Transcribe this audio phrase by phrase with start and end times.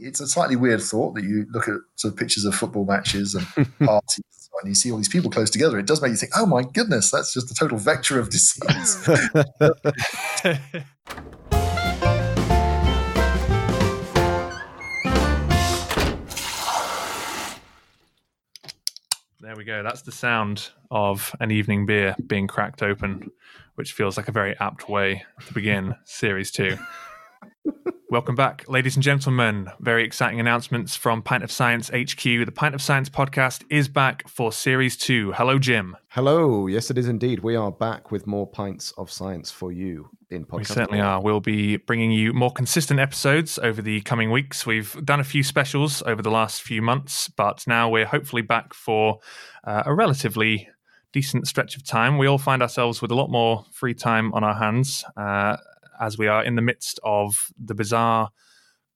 [0.00, 3.34] It's a slightly weird thought that you look at sort of pictures of football matches
[3.34, 3.46] and
[3.78, 4.24] parties
[4.60, 5.78] and you see all these people close together.
[5.78, 9.08] It does make you think, oh my goodness, that's just a total vector of disease.
[19.40, 19.82] There we go.
[19.82, 23.30] That's the sound of an evening beer being cracked open,
[23.76, 26.76] which feels like a very apt way to begin series two.
[28.10, 29.68] Welcome back, ladies and gentlemen.
[29.80, 32.22] Very exciting announcements from Pint of Science HQ.
[32.22, 35.32] The Pint of Science podcast is back for series two.
[35.32, 35.94] Hello, Jim.
[36.08, 36.66] Hello.
[36.68, 37.40] Yes, it is indeed.
[37.40, 40.58] We are back with more pints of science for you in podcast.
[40.58, 41.20] We certainly are.
[41.20, 44.64] We'll be bringing you more consistent episodes over the coming weeks.
[44.64, 48.72] We've done a few specials over the last few months, but now we're hopefully back
[48.72, 49.18] for
[49.64, 50.68] uh, a relatively
[51.12, 52.18] decent stretch of time.
[52.18, 55.04] We all find ourselves with a lot more free time on our hands.
[55.16, 55.56] Uh,
[56.00, 58.30] as we are in the midst of the bizarre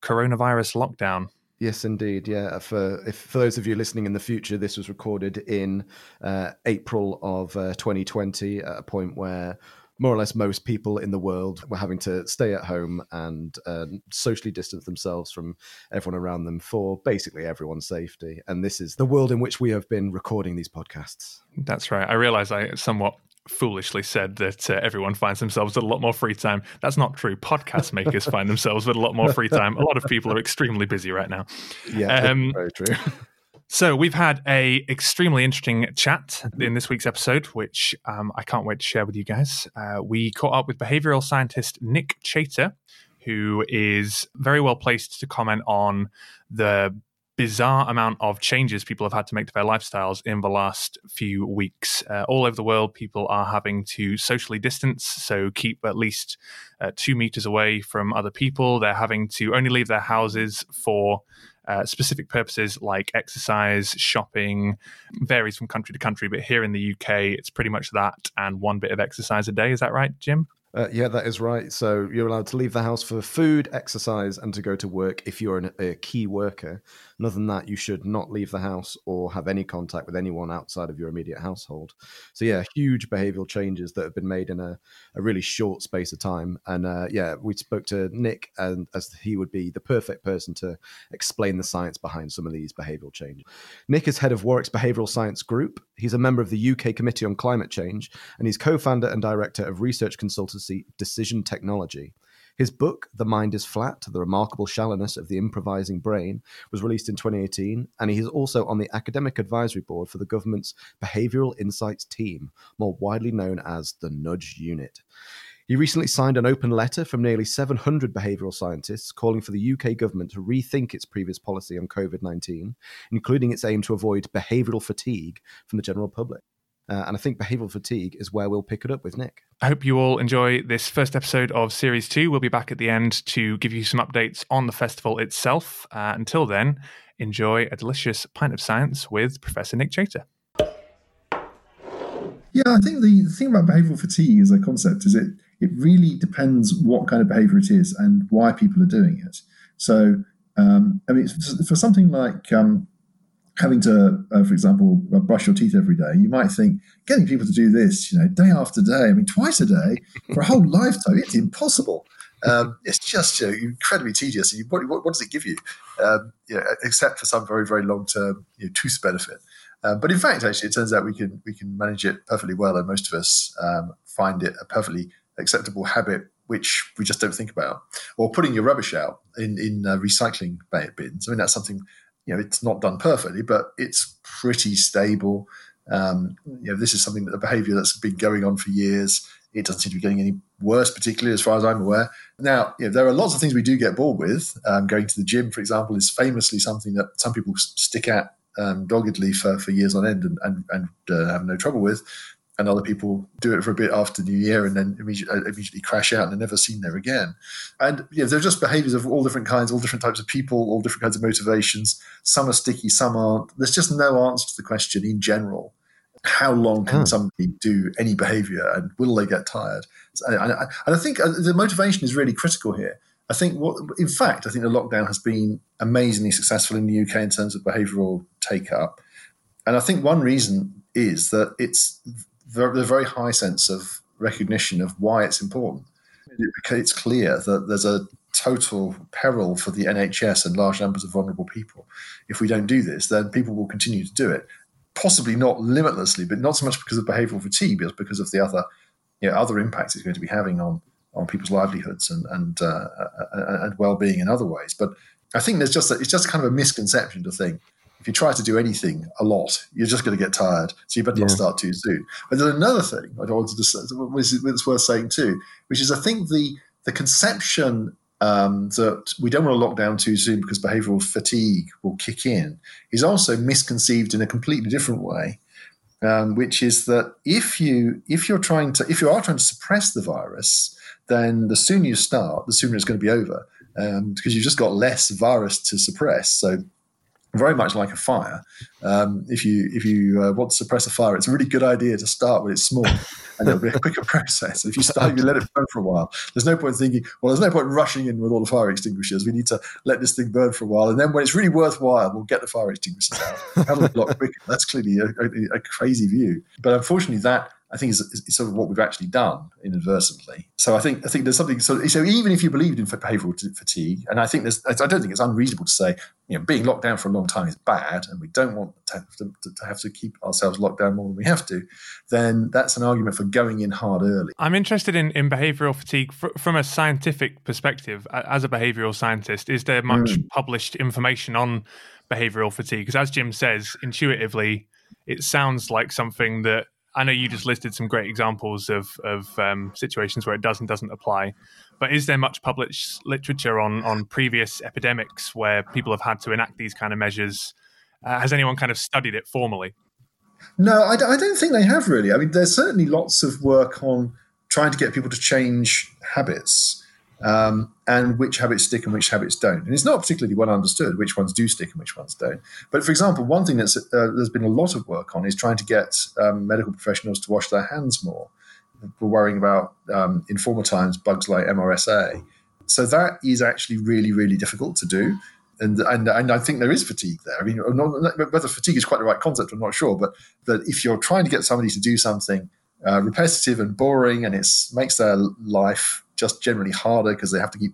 [0.01, 1.27] coronavirus lockdown.
[1.59, 2.27] Yes, indeed.
[2.27, 5.85] Yeah, for if for those of you listening in the future, this was recorded in
[6.21, 9.57] uh, April of uh, 2020, at a point where
[9.99, 13.55] more or less most people in the world were having to stay at home and
[13.65, 15.55] uh, socially distance themselves from
[15.91, 18.41] everyone around them for basically everyone's safety.
[18.47, 21.39] And this is the world in which we have been recording these podcasts.
[21.57, 22.09] That's right.
[22.09, 23.15] I realize I somewhat
[23.47, 26.63] foolishly said that uh, everyone finds themselves with a lot more free time.
[26.81, 27.35] That's not true.
[27.35, 29.77] Podcast makers find themselves with a lot more free time.
[29.77, 31.45] A lot of people are extremely busy right now.
[31.93, 32.95] Yeah, um, very true.
[33.69, 38.67] So we've had a extremely interesting chat in this week's episode, which um, I can't
[38.67, 39.67] wait to share with you guys.
[39.75, 42.75] Uh, we caught up with behavioral scientist Nick Chater,
[43.25, 46.11] who is very well placed to comment on
[46.51, 46.95] the
[47.35, 50.97] bizarre amount of changes people have had to make to their lifestyles in the last
[51.09, 52.03] few weeks.
[52.09, 56.37] Uh, all over the world, people are having to socially distance, so keep at least
[56.79, 58.79] uh, two meters away from other people.
[58.79, 61.21] They're having to only leave their houses for
[61.67, 64.77] uh, specific purposes like exercise, shopping,
[65.21, 66.27] varies from country to country.
[66.27, 69.51] But here in the UK, it's pretty much that and one bit of exercise a
[69.51, 69.71] day.
[69.71, 70.47] Is that right, Jim?
[70.75, 71.71] Uh, yeah, that is right.
[71.71, 75.21] So you're allowed to leave the house for food, exercise, and to go to work
[75.27, 76.81] if you're an, a key worker.
[77.23, 80.17] And other than that, you should not leave the house or have any contact with
[80.17, 81.93] anyone outside of your immediate household.
[82.33, 84.77] So yeah, huge behavioural changes that have been made in a,
[85.15, 86.59] a really short space of time.
[86.67, 90.53] And uh, yeah, we spoke to Nick, and as he would be the perfect person
[90.55, 90.77] to
[91.13, 93.45] explain the science behind some of these behavioural changes.
[93.87, 95.79] Nick is head of Warwick's Behavioural Science Group.
[95.95, 99.63] He's a member of the UK Committee on Climate Change, and he's co-founder and director
[99.63, 102.13] of research consultancy Decision Technology.
[102.55, 107.09] His book, The Mind is Flat The Remarkable Shallowness of the Improvising Brain, was released
[107.09, 111.59] in 2018, and he is also on the academic advisory board for the government's Behavioural
[111.59, 114.99] Insights Team, more widely known as the Nudge Unit.
[115.67, 119.97] He recently signed an open letter from nearly 700 behavioural scientists calling for the UK
[119.97, 122.75] government to rethink its previous policy on COVID 19,
[123.11, 126.43] including its aim to avoid behavioural fatigue from the general public.
[126.89, 129.41] Uh, and I think behavioral fatigue is where we'll pick it up with Nick.
[129.61, 132.29] I hope you all enjoy this first episode of Series 2.
[132.29, 135.87] We'll be back at the end to give you some updates on the festival itself.
[135.91, 136.79] Uh, until then,
[137.19, 140.25] enjoy a delicious pint of science with Professor Nick Chater.
[142.53, 145.27] Yeah, I think the, the thing about behavioral fatigue as a concept is it
[145.59, 149.37] it really depends what kind of behavior it is and why people are doing it.
[149.77, 150.23] So,
[150.57, 151.27] um, I mean,
[151.65, 152.87] for something like um,
[153.59, 157.27] having to, uh, for example, uh, brush your teeth every day, you might think getting
[157.27, 160.01] people to do this, you know, day after day, I mean, twice a day
[160.33, 162.05] for a whole lifetime, it's impossible.
[162.45, 164.53] Um, it's just you know, incredibly tedious.
[164.53, 165.55] You, what, what, does it give you?
[166.03, 169.37] Um, you know, except for some very, very long term you know, tooth benefit.
[169.83, 172.53] Um, but in fact, actually, it turns out we can we can manage it perfectly
[172.53, 177.21] well, and most of us um, find it a perfectly acceptable habit which we just
[177.21, 177.81] don't think about.
[178.17, 181.27] Or putting your rubbish out in in uh, recycling bins.
[181.27, 181.79] I mean, that's something
[182.25, 185.47] you know, it's not done perfectly, but it's pretty stable.
[185.91, 189.27] Um, you know, this is something that a behaviour that's been going on for years.
[189.53, 192.09] It doesn't seem to be getting any worse, particularly as far as I'm aware.
[192.39, 194.57] Now, you know, there are lots of things we do get bored with.
[194.65, 198.35] Um, going to the gym, for example, is famously something that some people stick at
[198.57, 202.01] um, doggedly for, for years on end and, and, and uh, have no trouble with
[202.59, 205.41] and other people do it for a bit after New Year and then immediately, uh,
[205.41, 207.33] immediately crash out and are never seen there again.
[207.79, 210.59] And you know, they're just behaviors of all different kinds, all different types of people,
[210.59, 212.01] all different kinds of motivations.
[212.21, 213.57] Some are sticky, some aren't.
[213.57, 215.73] There's just no answer to the question in general.
[216.25, 217.05] How long can oh.
[217.05, 219.85] somebody do any behavior and will they get tired?
[220.21, 222.99] And I, and I think uh, the motivation is really critical here.
[223.29, 227.01] I think what, in fact, I think the lockdown has been amazingly successful in the
[227.01, 229.01] UK in terms of behavioural take up.
[229.65, 232.01] And I think one reason is that it's
[232.53, 235.85] the very high sense of recognition of why it's important.
[236.69, 241.45] It's clear that there's a total peril for the NHS and large numbers of vulnerable
[241.45, 241.85] people.
[242.29, 244.47] If we don't do this, then people will continue to do it.
[244.95, 248.43] Possibly not limitlessly, but not so much because of behavioural fatigue, but because of the
[248.43, 248.63] other,
[249.21, 250.81] you know, other impacts it's going to be having on
[251.15, 252.85] on people's livelihoods and and uh,
[253.33, 254.73] and well being in other ways.
[254.73, 254.93] But
[255.35, 257.61] I think there's just a, it's just kind of a misconception to think
[258.03, 260.73] if you try to do anything a lot, you're just going to get tired.
[260.87, 261.27] So you better yeah.
[261.27, 262.05] not start too soon.
[262.29, 266.01] But there's another thing I wanted to say, is worth saying too, which is I
[266.01, 266.53] think the
[266.83, 271.69] the conception um, that we don't want to lock down too soon because behavioral fatigue
[271.81, 272.59] will kick in
[272.91, 275.39] is also misconceived in a completely different way.
[276.01, 279.43] Um, which is that if you if you're trying to if you are trying to
[279.43, 280.77] suppress the virus,
[281.07, 283.47] then the sooner you start, the sooner it's going to be over,
[283.77, 286.29] um, because you've just got less virus to suppress.
[286.29, 286.65] So
[287.35, 288.43] very much like a fire.
[288.83, 291.63] Um, if you if you uh, want to suppress a fire, it's a really good
[291.63, 294.65] idea to start when it's small, and it'll be a quicker process.
[294.65, 296.11] If you start, you let it burn for a while.
[296.33, 299.25] There's no point thinking, well, there's no point rushing in with all the fire extinguishers.
[299.25, 301.49] We need to let this thing burn for a while, and then when it's really
[301.49, 303.65] worthwhile, we'll get the fire extinguishers out.
[303.65, 304.33] That'll be a lot quicker.
[304.47, 308.49] That's clearly a, a, a crazy view, but unfortunately, that I think is, is, sort
[308.49, 310.47] of what we've actually done inadvertently.
[310.57, 311.59] So I think I think there's something.
[311.59, 315.01] So, so even if you believed in behavioural fatigue, and I think there's, I don't
[315.01, 315.95] think it's unreasonable to say,
[316.27, 318.73] you know, being locked down for a long time is bad, and we don't want
[318.87, 321.63] to have to, to have to keep ourselves locked down more than we have to.
[322.11, 324.33] Then that's an argument for going in hard early.
[324.37, 328.07] I'm interested in, in behavioural fatigue fr- from a scientific perspective.
[328.11, 330.27] As a behavioural scientist, is there much mm.
[330.29, 331.63] published information on
[332.11, 332.81] behavioural fatigue?
[332.81, 334.67] Because as Jim says, intuitively,
[335.07, 339.37] it sounds like something that I know you just listed some great examples of of
[339.39, 341.33] um, situations where it does and doesn't apply,
[341.79, 346.31] but is there much published literature on on previous epidemics where people have had to
[346.31, 347.53] enact these kind of measures?
[348.05, 349.73] Uh, has anyone kind of studied it formally?
[350.57, 352.11] No, I, I don't think they have really.
[352.11, 354.13] I mean, there's certainly lots of work on
[354.49, 356.82] trying to get people to change habits
[357.23, 359.63] um, and which habits stick and which habits don't.
[359.63, 362.41] And it's not particularly well understood which ones do stick and which ones don't.
[362.69, 365.35] But for example, one thing that's uh, there's been a lot of work on is
[365.35, 368.29] trying to get um, medical professionals to wash their hands more.
[368.99, 372.25] We're worrying about um, in former times bugs like MRSA.
[372.65, 375.17] So that is actually really, really difficult to do.
[375.59, 377.39] And, and, and I think there is fatigue there.
[377.39, 379.95] I mean, not, whether fatigue is quite the right concept, I'm not sure.
[379.95, 380.13] But
[380.45, 382.49] that if you're trying to get somebody to do something
[382.85, 387.51] uh, repetitive and boring, and it makes their life just generally harder because they have
[387.51, 387.73] to keep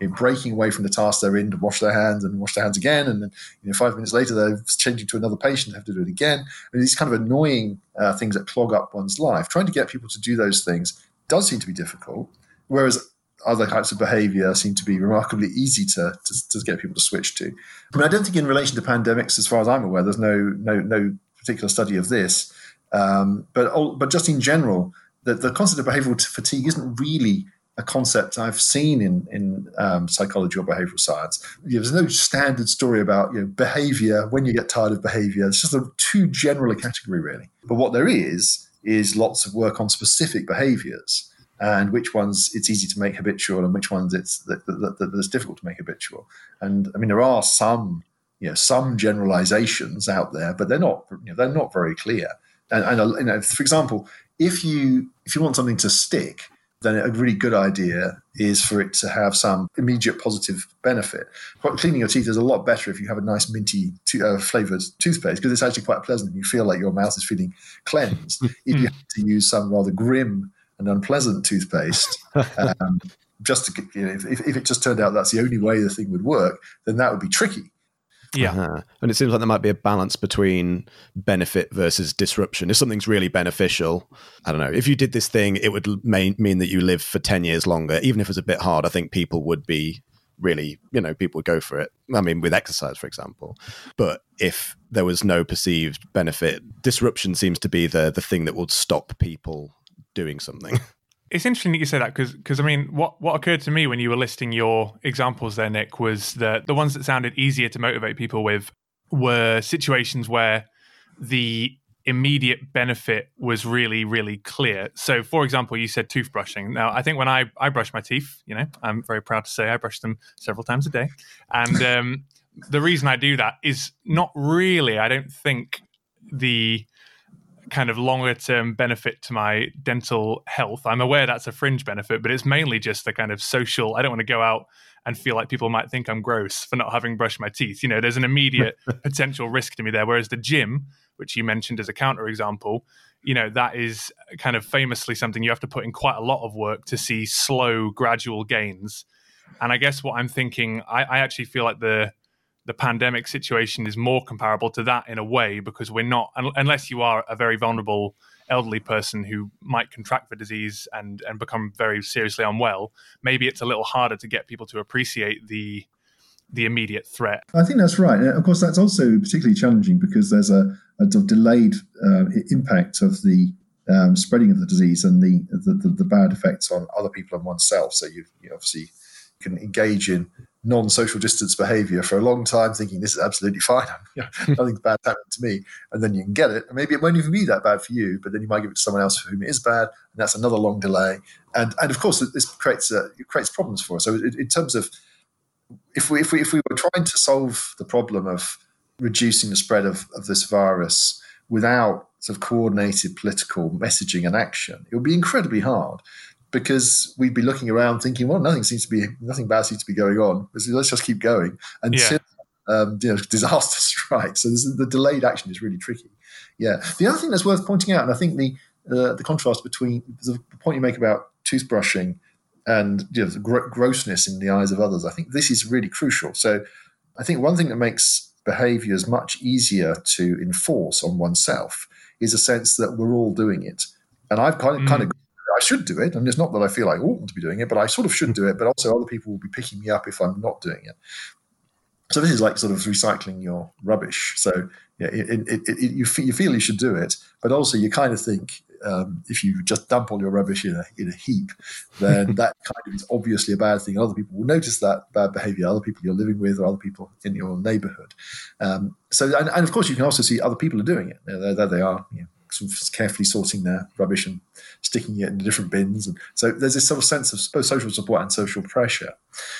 [0.00, 2.54] you know, breaking away from the task they're in to wash their hands and wash
[2.54, 3.30] their hands again, and then
[3.62, 6.44] you know five minutes later they're changing to another patient, have to do it again.
[6.72, 9.48] And these kind of annoying uh, things that clog up one's life.
[9.48, 10.98] Trying to get people to do those things
[11.28, 12.30] does seem to be difficult,
[12.68, 13.10] whereas
[13.46, 17.00] other types of behavior seem to be remarkably easy to, to, to get people to
[17.00, 17.52] switch to.
[17.94, 20.18] I mean, I don't think in relation to pandemics, as far as I'm aware, there's
[20.18, 22.52] no no no particular study of this.
[22.92, 24.94] Um, but but just in general,
[25.24, 27.46] the, the concept of behavioral fatigue isn't really
[27.78, 31.42] a concept I've seen in in um, psychology or behavioral science.
[31.62, 35.46] There's no standard story about you know, behavior when you get tired of behavior.
[35.46, 37.48] It's just a too general a category, really.
[37.64, 42.70] But what there is is lots of work on specific behaviors and which ones it's
[42.70, 45.76] easy to make habitual and which ones it's that, that, that, that's difficult to make
[45.78, 46.28] habitual.
[46.60, 48.02] And I mean, there are some
[48.40, 52.28] you know some generalizations out there, but they're not you know, they're not very clear.
[52.72, 54.08] And, and you know, for example,
[54.40, 56.42] if you if you want something to stick,
[56.82, 61.26] then a really good idea is for it to have some immediate positive benefit.
[61.60, 64.38] Cleaning your teeth is a lot better if you have a nice minty to, uh,
[64.38, 66.30] flavored toothpaste because it's actually quite pleasant.
[66.30, 67.52] And you feel like your mouth is feeling
[67.84, 68.44] cleansed.
[68.66, 72.16] if you have to use some rather grim and unpleasant toothpaste,
[72.58, 73.00] um,
[73.42, 75.90] just to, you know, if, if it just turned out that's the only way the
[75.90, 77.70] thing would work, then that would be tricky.
[78.34, 78.50] Yeah.
[78.52, 78.82] Uh-huh.
[79.00, 82.70] And it seems like there might be a balance between benefit versus disruption.
[82.70, 84.08] If something's really beneficial,
[84.44, 87.02] I don't know, if you did this thing, it would may, mean that you live
[87.02, 88.00] for 10 years longer.
[88.02, 90.02] Even if it's a bit hard, I think people would be
[90.40, 91.90] really, you know, people would go for it.
[92.14, 93.56] I mean, with exercise, for example.
[93.96, 98.54] But if there was no perceived benefit, disruption seems to be the, the thing that
[98.54, 99.74] would stop people
[100.14, 100.78] doing something.
[101.30, 103.86] It's interesting that you say that because because I mean what what occurred to me
[103.86, 107.68] when you were listing your examples there, Nick, was that the ones that sounded easier
[107.68, 108.72] to motivate people with
[109.10, 110.64] were situations where
[111.20, 111.72] the
[112.04, 114.88] immediate benefit was really really clear.
[114.94, 116.72] So, for example, you said toothbrushing.
[116.72, 119.50] Now, I think when I I brush my teeth, you know, I'm very proud to
[119.50, 121.08] say I brush them several times a day,
[121.52, 122.24] and um,
[122.70, 124.98] the reason I do that is not really.
[124.98, 125.82] I don't think
[126.32, 126.86] the
[127.70, 130.86] kind of longer term benefit to my dental health.
[130.86, 133.96] I'm aware that's a fringe benefit, but it's mainly just the kind of social.
[133.96, 134.66] I don't want to go out
[135.06, 137.82] and feel like people might think I'm gross for not having brushed my teeth.
[137.82, 140.06] You know, there's an immediate potential risk to me there.
[140.06, 142.84] Whereas the gym, which you mentioned as a counter example,
[143.22, 146.22] you know, that is kind of famously something you have to put in quite a
[146.22, 149.04] lot of work to see slow, gradual gains.
[149.60, 152.12] And I guess what I'm thinking, I, I actually feel like the
[152.68, 156.90] the pandemic situation is more comparable to that in a way because we're not unless
[156.90, 158.14] you are a very vulnerable
[158.50, 163.62] elderly person who might contract the disease and and become very seriously unwell maybe it's
[163.62, 165.86] a little harder to get people to appreciate the
[166.52, 170.50] the immediate threat i think that's right of course that's also particularly challenging because there's
[170.50, 170.70] a,
[171.00, 173.50] a delayed uh, impact of the
[173.90, 177.38] um, spreading of the disease and the, the, the, the, bad effects on other people
[177.38, 177.94] and oneself.
[177.94, 178.22] So you
[178.52, 178.90] obviously
[179.40, 180.30] can engage in
[180.64, 183.86] non-social distance behavior for a long time thinking this is absolutely fine.
[184.48, 185.60] Nothing's bad happening to me.
[185.92, 186.64] And then you can get it.
[186.68, 188.70] And maybe it won't even be that bad for you but then you might give
[188.70, 191.18] it to someone else for whom it is bad and that's another long delay.
[191.54, 194.04] And and of course this creates uh, it creates problems for us.
[194.04, 194.90] So in, in terms of
[195.94, 198.58] if we if we if we were trying to solve the problem of
[199.00, 204.86] reducing the spread of, of this virus without sort of coordinated political messaging and action
[204.90, 206.00] it would be incredibly hard
[206.50, 209.86] because we'd be looking around thinking, well, nothing seems to be nothing bad seems to
[209.86, 210.48] be going on.
[210.54, 212.18] Let's just keep going until
[212.68, 212.74] yeah.
[212.74, 214.42] um, you know disaster strikes.
[214.42, 216.10] So the delayed action is really tricky.
[216.58, 216.82] Yeah.
[216.98, 218.54] The other thing that's worth pointing out, and I think the
[218.90, 222.18] uh, the contrast between the point you make about toothbrushing
[222.66, 225.70] and you know, the gr- grossness in the eyes of others, I think this is
[225.70, 226.34] really crucial.
[226.34, 226.64] So
[227.18, 231.86] I think one thing that makes behaviors much easier to enforce on oneself
[232.20, 233.84] is a sense that we're all doing it.
[234.30, 234.88] And I've kind of, mm.
[234.88, 235.10] kind of
[235.58, 236.14] I should do it.
[236.14, 237.86] And it's not that I feel like I oughtn't to be doing it, but I
[237.86, 238.58] sort of should do it.
[238.58, 240.96] But also, other people will be picking me up if I'm not doing it.
[242.10, 244.34] So this is like sort of recycling your rubbish.
[244.36, 247.76] So yeah, it, it, it, you, feel, you feel you should do it, but also
[247.76, 251.08] you kind of think um, if you just dump all your rubbish in a, in
[251.08, 251.50] a heap,
[252.00, 253.98] then that kind of is obviously a bad thing.
[253.98, 257.10] Other people will notice that bad behavior, other people you're living with, or other people
[257.24, 258.14] in your neighborhood.
[258.60, 261.18] Um, so, and, and, of course, you can also see other people are doing it.
[261.26, 264.40] There, there they are, you know, sort of carefully sorting their rubbish and
[264.82, 266.06] sticking it in different bins.
[266.06, 269.12] And so there's this sort of sense of both social support and social pressure.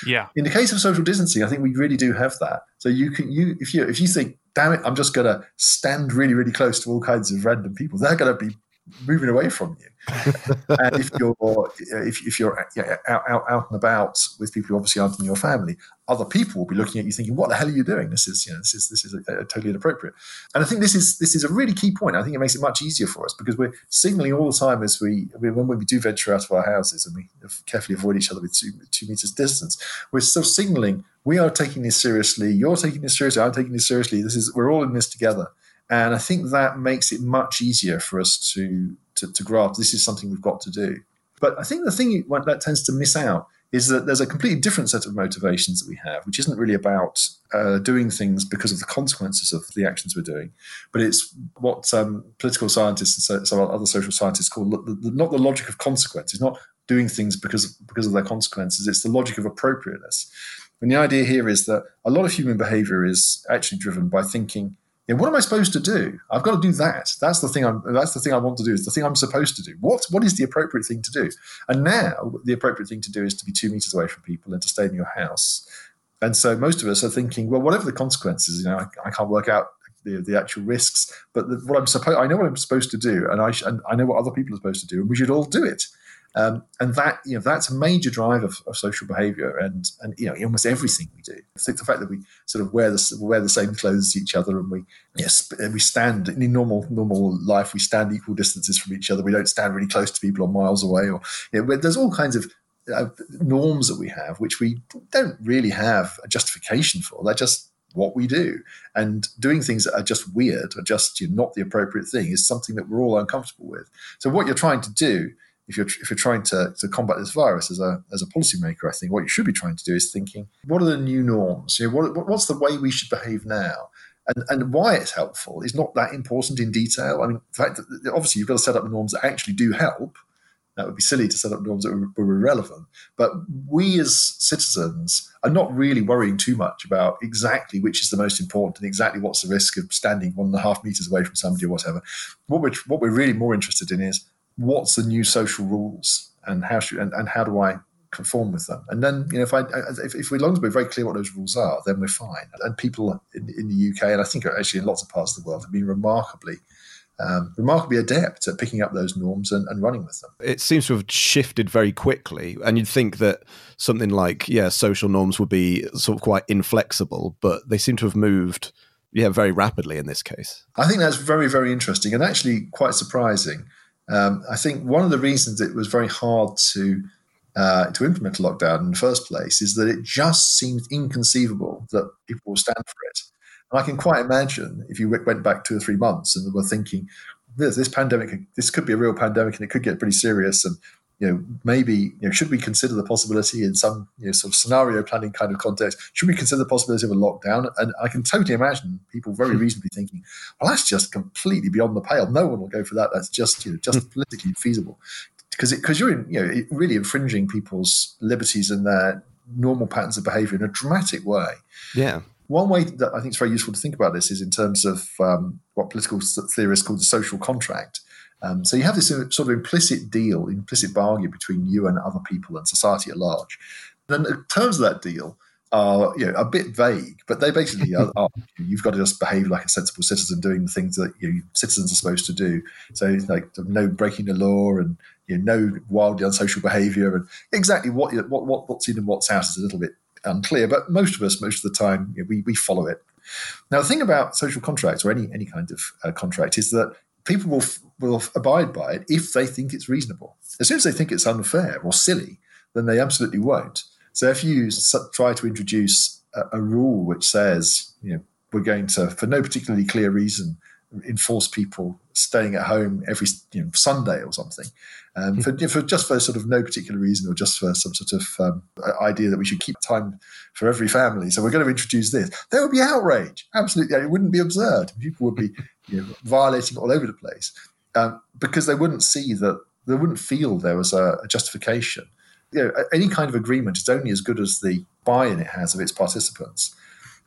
[0.07, 0.29] Yeah.
[0.37, 2.63] In the case of social distancing, I think we really do have that.
[2.79, 6.13] So you can you if you if you think, damn it, I'm just gonna stand
[6.13, 8.57] really, really close to all kinds of random people, they're gonna be
[9.07, 9.87] moving away from you.
[10.69, 11.37] and if you're
[12.07, 15.37] if, if you're out, out, out and about with people who obviously aren't in your
[15.37, 15.77] family,
[16.07, 18.09] other people will be looking at you thinking, "What the hell are you doing?
[18.09, 20.15] This is you know this is this is a, a totally inappropriate."
[20.55, 22.17] And I think this is this is a really key point.
[22.17, 24.83] I think it makes it much easier for us because we're signaling all the time
[24.83, 27.29] as we when we do venture out of our houses and we
[27.67, 29.83] carefully avoid each other with two two meters distance.
[30.13, 32.51] We're still signaling we are taking this seriously.
[32.53, 33.43] You're taking this seriously.
[33.43, 34.23] I'm taking this seriously.
[34.23, 35.49] This is we're all in this together.
[35.91, 39.95] And I think that makes it much easier for us to, to, to grasp this
[39.95, 40.97] is something we've got to do.
[41.41, 44.59] But I think the thing that tends to miss out is that there's a completely
[44.59, 48.73] different set of motivations that we have, which isn't really about uh, doing things because
[48.73, 50.53] of the consequences of the actions we're doing,
[50.91, 55.31] but it's what um, political scientists and some other social scientists call the, the, not
[55.31, 56.33] the logic of consequence.
[56.33, 58.89] It's not doing things because of, because of their consequences.
[58.89, 60.33] It's the logic of appropriateness.
[60.81, 64.23] And the idea here is that a lot of human behavior is actually driven by
[64.23, 64.77] thinking
[65.09, 66.21] yeah, what am I supposed to do?
[66.31, 67.15] I've got to do that.
[67.19, 67.65] That's the thing.
[67.65, 68.75] I'm, that's the thing I want to do.
[68.75, 69.75] It's the thing I'm supposed to do.
[69.81, 71.31] What what is the appropriate thing to do?
[71.69, 74.53] And now the appropriate thing to do is to be two meters away from people
[74.53, 75.67] and to stay in your house.
[76.21, 79.11] And so most of us are thinking, well, whatever the consequences, you know, I, I
[79.11, 79.69] can't work out
[80.05, 82.99] the, the actual risks, but the, what I'm supposed, I know what I'm supposed to
[82.99, 85.09] do, and I sh- and I know what other people are supposed to do, and
[85.09, 85.85] we should all do it.
[86.39, 90.15] Um, and that you know that's a major drive of, of, social behaviour and and
[90.17, 91.35] you know almost everything we do.
[91.35, 94.17] I think the fact that we sort of wear the wear the same clothes as
[94.17, 94.85] each other and we
[95.17, 99.25] yes we stand in normal normal life we stand equal distances from each other.
[99.25, 101.21] We don't stand really close to people or miles away or
[101.53, 102.47] you know, there's all kinds of
[102.95, 103.07] uh,
[103.41, 104.81] norms that we have which we
[105.11, 107.25] don't really have a justification for.
[107.25, 108.61] They're just what we do.
[108.95, 112.29] And doing things that are just weird or just you know, not the appropriate thing
[112.29, 113.91] is something that we're all uncomfortable with.
[114.21, 115.33] So what you're trying to do
[115.69, 118.89] if you're if you're trying to, to combat this virus as a as a policymaker,
[118.89, 121.23] I think what you should be trying to do is thinking, what are the new
[121.23, 121.79] norms?
[121.79, 123.91] You know, what, what's the way we should behave now?
[124.27, 127.23] And, and why it's helpful is not that important in detail.
[127.23, 129.73] I mean, the fact that obviously you've got to set up norms that actually do
[129.73, 130.17] help.
[130.77, 132.87] That would be silly to set up norms that were, were irrelevant.
[133.17, 133.33] But
[133.69, 138.39] we as citizens are not really worrying too much about exactly which is the most
[138.39, 141.35] important and exactly what's the risk of standing one and a half meters away from
[141.35, 142.01] somebody or whatever.
[142.47, 144.25] What we're, what we're really more interested in is
[144.59, 147.79] what's the new social rules and how should and, and how do I
[148.11, 148.85] conform with them?
[148.89, 149.61] And then you know if I
[150.05, 152.51] if, if we long as we're very clear what those rules are, then we're fine.
[152.61, 155.45] And people in, in the UK and I think actually in lots of parts of
[155.45, 156.57] the world have been remarkably
[157.21, 160.31] um, remarkably adept at picking up those norms and, and, running with them.
[160.41, 163.43] It seems to have shifted very quickly, and you'd think that
[163.77, 168.07] something like yeah, social norms would be sort of quite inflexible, but they seem to
[168.07, 168.73] have moved
[169.13, 170.65] yeah very rapidly in this case.
[170.77, 173.67] I think that's very very interesting and actually quite surprising.
[174.09, 177.03] Um, I think one of the reasons it was very hard to
[177.57, 181.87] uh, to implement a lockdown in the first place is that it just seemed inconceivable
[181.91, 183.21] that people will stand for it.
[183.73, 186.63] And I can quite imagine if you went back two or three months and were
[186.63, 187.09] thinking,
[187.57, 190.65] this, this pandemic, this could be a real pandemic and it could get pretty serious.
[190.65, 190.77] And
[191.19, 194.53] you know, maybe you know, should we consider the possibility in some you know, sort
[194.53, 195.99] of scenario planning kind of context?
[196.13, 197.73] Should we consider the possibility of a lockdown?
[197.79, 199.61] And I can totally imagine people very hmm.
[199.61, 200.23] reasonably thinking,
[200.61, 202.31] "Well, that's just completely beyond the pale.
[202.31, 203.11] No one will go for that.
[203.13, 204.09] That's just you know, just hmm.
[204.09, 204.99] politically feasible."
[205.51, 209.25] Because because you're in, you know really infringing people's liberties and their
[209.57, 211.53] normal patterns of behaviour in a dramatic way.
[211.95, 212.21] Yeah.
[212.47, 214.85] One way that I think is very useful to think about this is in terms
[214.85, 216.21] of um, what political
[216.55, 218.01] theorists call the social contract.
[218.43, 222.21] Um, so you have this sort of implicit deal, implicit bargain between you and other
[222.21, 223.59] people and society at large.
[224.07, 225.37] Then the terms of that deal
[225.71, 228.29] are you know a bit vague, but they basically are, are,
[228.59, 231.41] you've got to just behave like a sensible citizen, doing the things that you know,
[231.53, 232.63] citizens are supposed to do.
[232.95, 237.91] So like no breaking the law and you know, no wildly unsocial behaviour and exactly
[237.91, 239.93] what, what what what's in and what's out is a little bit
[240.25, 240.69] unclear.
[240.69, 243.03] But most of us, most of the time, you know, we we follow it.
[243.71, 246.95] Now, the thing about social contracts or any any kind of uh, contract is that
[247.29, 247.65] people will
[248.01, 250.37] will abide by it if they think it's reasonable.
[250.59, 252.41] As soon as they think it's unfair or silly,
[252.75, 253.85] then they absolutely won't.
[254.13, 254.71] So if you
[255.13, 258.21] try to introduce a, a rule which says, you know,
[258.53, 260.59] we're going to, for no particularly clear reason,
[261.07, 264.67] enforce people staying at home every you know, Sunday or something,
[265.17, 265.41] um, hmm.
[265.41, 268.27] for, for, just for sort of no particular reason or just for some sort of
[268.41, 268.63] um,
[269.01, 270.19] idea that we should keep time
[270.55, 271.31] for every family.
[271.31, 272.31] So we're going to introduce this.
[272.51, 273.47] There would be outrage.
[273.55, 274.93] Absolutely, it wouldn't be absurd.
[274.99, 275.51] People would be
[275.89, 277.53] you know, violating all over the place
[277.95, 282.09] um, because they wouldn't see that they wouldn't feel there was a, a justification.
[282.53, 285.75] You know, any kind of agreement is only as good as the buy-in it has
[285.75, 286.75] of its participants.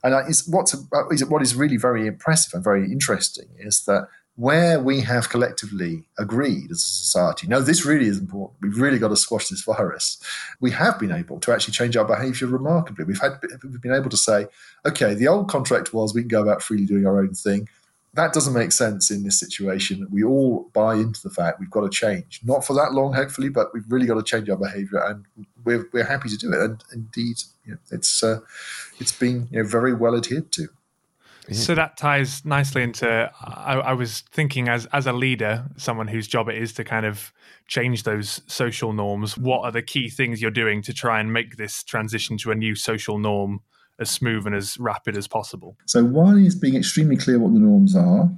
[0.04, 4.80] And uh, what's uh, what is really very impressive and very interesting is that where
[4.80, 8.58] we have collectively agreed as a society, no, this really is important.
[8.62, 10.18] We've really got to squash this virus.
[10.60, 13.06] We have been able to actually change our behaviour remarkably.
[13.06, 14.48] We've had we've been able to say,
[14.86, 17.68] okay, the old contract was we can go about freely doing our own thing
[18.14, 20.06] that doesn't make sense in this situation.
[20.12, 23.50] We all buy into the fact we've got to change, not for that long, hopefully,
[23.50, 25.26] but we've really got to change our behaviour, and
[25.64, 26.60] we're, we're happy to do it.
[26.60, 28.40] And indeed, you know, it's uh,
[29.00, 30.68] it's been you know, very well adhered to.
[31.52, 33.30] So that ties nicely into.
[33.42, 37.06] I, I, was thinking, as as a leader, someone whose job it is to kind
[37.06, 37.34] of
[37.68, 39.38] change those social norms.
[39.38, 42.56] What are the key things you're doing to try and make this transition to a
[42.56, 43.62] new social norm
[44.02, 45.78] as smooth and as rapid as possible.
[45.86, 48.30] So one is being extremely clear what the norms are,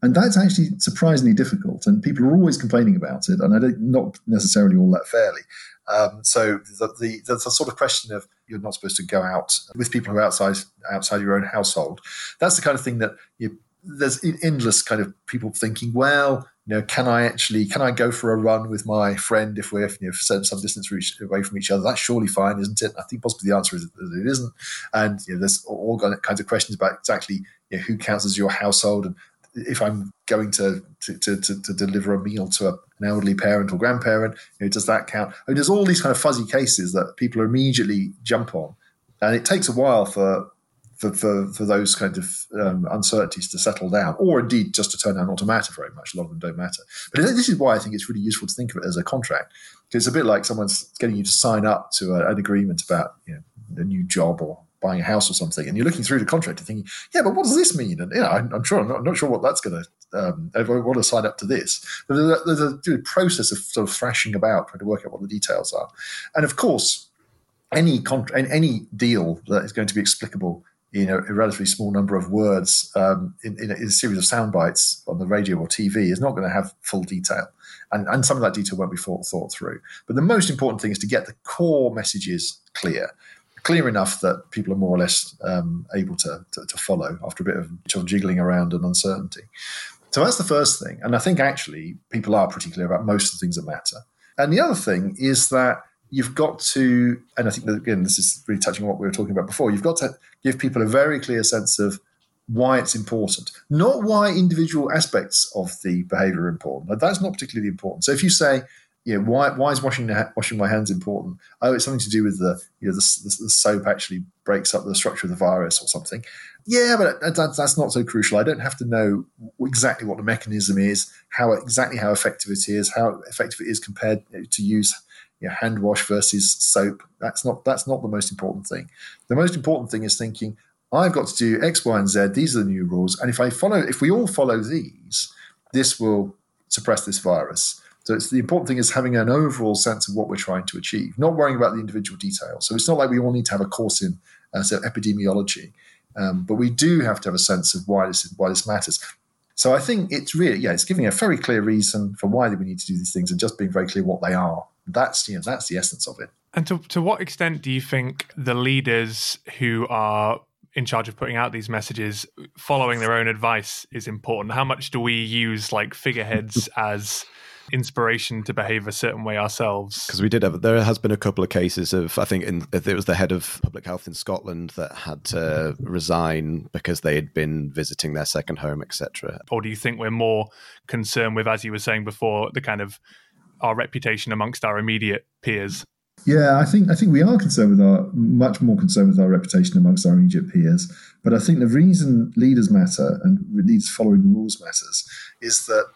[0.00, 1.86] and that's actually surprisingly difficult.
[1.86, 5.42] And people are always complaining about it, and I don't not necessarily all that fairly.
[5.88, 9.58] Um, so the, the, the sort of question of you're not supposed to go out
[9.74, 10.56] with people who are outside
[10.90, 12.00] outside your own household.
[12.40, 16.74] That's the kind of thing that you, there's endless kind of people thinking, well, you
[16.74, 19.88] know, can I actually can I go for a run with my friend if we're
[20.00, 21.82] you know, some distance away from each other?
[21.82, 22.92] That's surely fine, isn't it?
[22.98, 24.52] I think possibly the answer is that it isn't.
[24.92, 28.36] And you know, there's all kinds of questions about exactly you know, who counts as
[28.36, 29.14] your household and
[29.54, 33.72] if I'm going to to, to, to deliver a meal to a, an elderly parent
[33.72, 35.32] or grandparent, you know, does that count?
[35.32, 38.74] I mean, there's all these kind of fuzzy cases that people immediately jump on,
[39.20, 40.50] and it takes a while for
[40.98, 44.98] for, for, for those kind of um, uncertainties to settle down, or indeed just to
[44.98, 46.12] turn out not to matter very much.
[46.12, 46.82] A lot of them don't matter.
[47.14, 49.04] But this is why I think it's really useful to think of it as a
[49.04, 49.54] contract.
[49.86, 52.82] Because it's a bit like someone's getting you to sign up to a, an agreement
[52.82, 56.02] about you know, a new job or buying a house or something, and you're looking
[56.02, 58.00] through the contract and thinking, yeah, but what does this mean?
[58.00, 60.18] And you know, I'm, I'm sure I'm not, I'm not, sure what that's going to.
[60.18, 61.84] Um, I want to sign up to this.
[62.08, 65.20] There's a, there's a process of sort of thrashing about, trying to work out what
[65.20, 65.88] the details are,
[66.34, 67.08] and of course,
[67.72, 71.90] any contract, any deal that is going to be explicable you know, a relatively small
[71.90, 75.26] number of words um, in, in, a, in, a, series of sound bites on the
[75.26, 77.46] radio or TV is not going to have full detail.
[77.92, 79.80] And, and some of that detail won't be thought, thought through.
[80.06, 83.10] But the most important thing is to get the core messages clear,
[83.62, 87.42] clear enough that people are more or less um, able to, to, to, follow after
[87.42, 87.70] a bit of
[88.06, 89.42] jiggling around and uncertainty.
[90.10, 91.00] So that's the first thing.
[91.02, 93.98] And I think actually people are pretty clear about most of the things that matter.
[94.38, 98.18] And the other thing is that you've got to, and I think that, again, this
[98.18, 100.10] is really touching on what we were talking about before, you've got to
[100.42, 102.00] give people a very clear sense of
[102.46, 106.98] why it's important, not why individual aspects of the behavior are important.
[106.98, 108.04] That's not particularly important.
[108.04, 108.62] So if you say,
[109.04, 111.38] you know, why, why is washing washing my hands important?
[111.62, 114.74] Oh, it's something to do with the you know the, the, the soap actually breaks
[114.74, 116.24] up the structure of the virus or something.
[116.66, 118.36] Yeah, but that, that's not so crucial.
[118.36, 119.24] I don't have to know
[119.60, 123.80] exactly what the mechanism is, how exactly how effective it is, how effective it is
[123.80, 124.94] compared to use
[125.40, 127.02] you know, hand wash versus soap.
[127.20, 128.90] That's not that's not the most important thing.
[129.28, 130.56] The most important thing is thinking,
[130.92, 132.28] I've got to do X, Y, and Z.
[132.28, 135.32] These are the new rules, and if I follow, if we all follow these,
[135.72, 136.34] this will
[136.68, 137.80] suppress this virus.
[138.04, 140.78] So it's the important thing is having an overall sense of what we're trying to
[140.78, 142.66] achieve, not worrying about the individual details.
[142.66, 144.18] So it's not like we all need to have a course in
[144.54, 145.72] uh, so epidemiology,
[146.16, 148.98] um, but we do have to have a sense of why this why this matters.
[149.56, 152.64] So I think it's really yeah, it's giving a very clear reason for why we
[152.64, 154.66] need to do these things and just being very clear what they are.
[154.88, 156.30] That's you know that's the essence of it.
[156.54, 160.40] And to to what extent do you think the leaders who are
[160.74, 164.54] in charge of putting out these messages following their own advice is important?
[164.54, 167.24] How much do we use like figureheads as
[167.72, 170.06] inspiration to behave a certain way ourselves.
[170.06, 172.66] Because we did have, there has been a couple of cases of, I think in,
[172.72, 177.14] it was the head of public health in Scotland that had to resign because they
[177.14, 179.40] had been visiting their second home, etc.
[179.50, 180.48] Or do you think we're more
[180.86, 183.00] concerned with, as you were saying before, the kind of
[183.60, 185.84] our reputation amongst our immediate peers?
[186.24, 189.28] Yeah, I think I think we are concerned with our much more concerned with our
[189.28, 190.92] reputation amongst our immediate peers.
[191.22, 195.08] But I think the reason leaders matter and leaders following the rules matters
[195.40, 195.86] is that